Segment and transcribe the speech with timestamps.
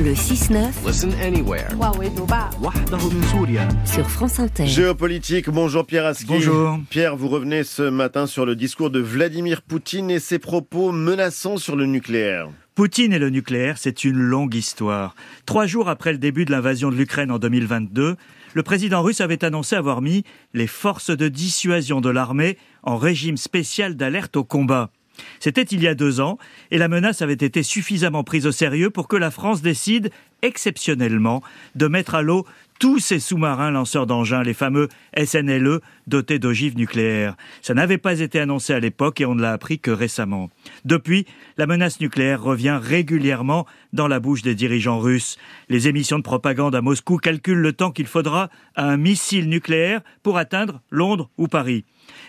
[0.00, 0.86] Le 6-9.
[0.86, 1.68] Listen anywhere.
[3.84, 4.66] Sur France Inter.
[4.66, 6.26] Géopolitique, bonjour Pierre Aski.
[6.26, 6.78] Bonjour.
[6.88, 11.56] Pierre, vous revenez ce matin sur le discours de Vladimir Poutine et ses propos menaçants
[11.56, 12.48] sur le nucléaire.
[12.76, 15.16] Poutine et le nucléaire, c'est une longue histoire.
[15.46, 18.14] Trois jours après le début de l'invasion de l'Ukraine en 2022,
[18.54, 20.22] le président russe avait annoncé avoir mis
[20.54, 24.90] les forces de dissuasion de l'armée en régime spécial d'alerte au combat.
[25.40, 26.38] C'était il y a deux ans,
[26.70, 30.10] et la menace avait été suffisamment prise au sérieux pour que la France décide,
[30.42, 31.42] exceptionnellement,
[31.74, 32.46] de mettre à l'eau
[32.78, 37.36] tous ces sous-marins lanceurs d'engins, les fameux SNLE, dotés d'ogives nucléaires.
[37.60, 40.50] Ça n'avait pas été annoncé à l'époque et on ne l'a appris que récemment.
[40.84, 45.38] Depuis, la menace nucléaire revient régulièrement dans la bouche des dirigeants russes.
[45.68, 50.00] Les émissions de propagande à Moscou calculent le temps qu'il faudra à un missile nucléaire
[50.22, 51.84] pour atteindre Londres ou Paris.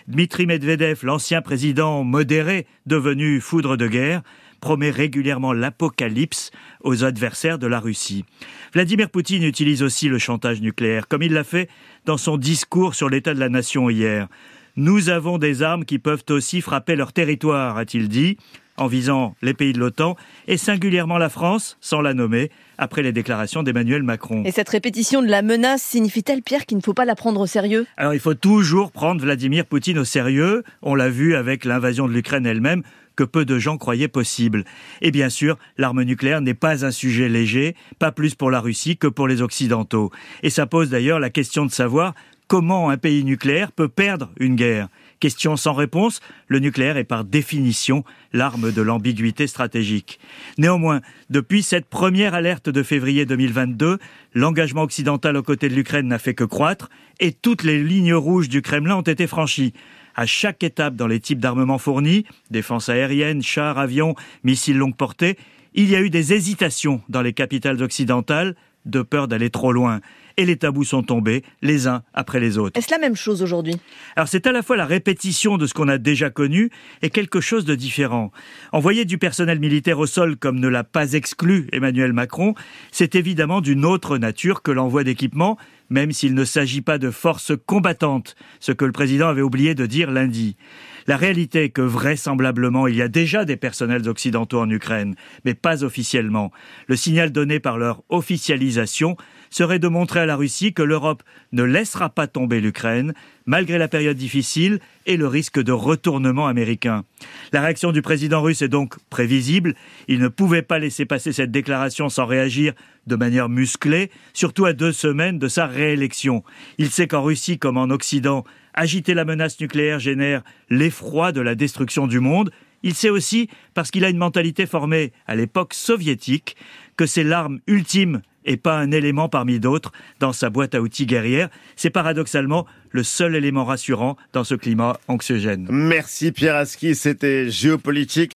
[0.08, 4.22] Dmitri Medvedev, l'ancien président modéré devenu foudre de guerre,
[4.60, 6.50] promet régulièrement l'apocalypse
[6.82, 8.24] aux adversaires de la Russie.
[8.72, 11.68] Vladimir Poutine utilise aussi le chantage nucléaire, comme il l'a fait
[12.04, 14.28] dans son discours sur l'état de la nation hier.
[14.76, 18.36] Nous avons des armes qui peuvent aussi frapper leur territoire, a-t-il dit,
[18.76, 20.16] en visant les pays de l'OTAN,
[20.48, 24.42] et singulièrement la France, sans la nommer, après les déclarations d'Emmanuel Macron.
[24.46, 27.46] Et cette répétition de la menace signifie-t-elle, Pierre, qu'il ne faut pas la prendre au
[27.46, 27.86] sérieux?
[27.98, 30.62] Alors il faut toujours prendre Vladimir Poutine au sérieux.
[30.80, 32.82] On l'a vu avec l'invasion de l'Ukraine elle-même
[33.16, 34.64] que peu de gens croyaient possible.
[35.02, 38.96] Et bien sûr, l'arme nucléaire n'est pas un sujet léger, pas plus pour la Russie
[38.96, 40.10] que pour les Occidentaux.
[40.42, 42.14] Et ça pose d'ailleurs la question de savoir
[42.50, 44.88] comment un pays nucléaire peut perdre une guerre?
[45.20, 50.18] Question sans réponse, le nucléaire est par définition l'arme de l'ambiguïté stratégique.
[50.58, 53.98] Néanmoins, depuis cette première alerte de février 2022,
[54.34, 56.90] l'engagement occidental aux côtés de l'Ukraine n'a fait que croître
[57.20, 59.72] et toutes les lignes rouges du Kremlin ont été franchies
[60.16, 65.38] à chaque étape dans les types d'armements fournis, défense aérienne, chars, avions, missiles longue portée,
[65.74, 68.56] il y a eu des hésitations dans les capitales occidentales
[68.86, 70.00] de peur d'aller trop loin.
[70.40, 72.78] Et les tabous sont tombés, les uns après les autres.
[72.78, 73.76] Est-ce la même chose aujourd'hui?
[74.16, 76.70] Alors c'est à la fois la répétition de ce qu'on a déjà connu
[77.02, 78.32] et quelque chose de différent.
[78.72, 82.54] Envoyer du personnel militaire au sol comme ne l'a pas exclu Emmanuel Macron,
[82.90, 85.58] c'est évidemment d'une autre nature que l'envoi d'équipements,
[85.90, 89.86] même s'il ne s'agit pas de forces combattantes, ce que le président avait oublié de
[89.86, 90.56] dire lundi.
[91.06, 95.54] La réalité est que vraisemblablement il y a déjà des personnels occidentaux en Ukraine, mais
[95.54, 96.52] pas officiellement.
[96.86, 99.16] Le signal donné par leur officialisation
[99.50, 103.12] serait de montrer à la Russie que l'Europe ne laissera pas tomber l'Ukraine,
[103.46, 107.04] malgré la période difficile et le risque de retournement américain.
[107.52, 109.74] La réaction du président russe est donc prévisible.
[110.08, 112.72] Il ne pouvait pas laisser passer cette déclaration sans réagir
[113.06, 116.44] de manière musclée, surtout à deux semaines de sa réélection.
[116.78, 121.54] Il sait qu'en Russie comme en Occident, agiter la menace nucléaire génère l'effroi de la
[121.54, 122.50] destruction du monde.
[122.82, 126.56] Il sait aussi, parce qu'il a une mentalité formée à l'époque soviétique,
[126.96, 131.06] que c'est l'arme ultime et pas un élément parmi d'autres dans sa boîte à outils
[131.06, 131.48] guerrière.
[131.76, 135.66] C'est paradoxalement le seul élément rassurant dans ce climat anxiogène.
[135.70, 138.32] Merci Pierre Aski, c'était géopolitique.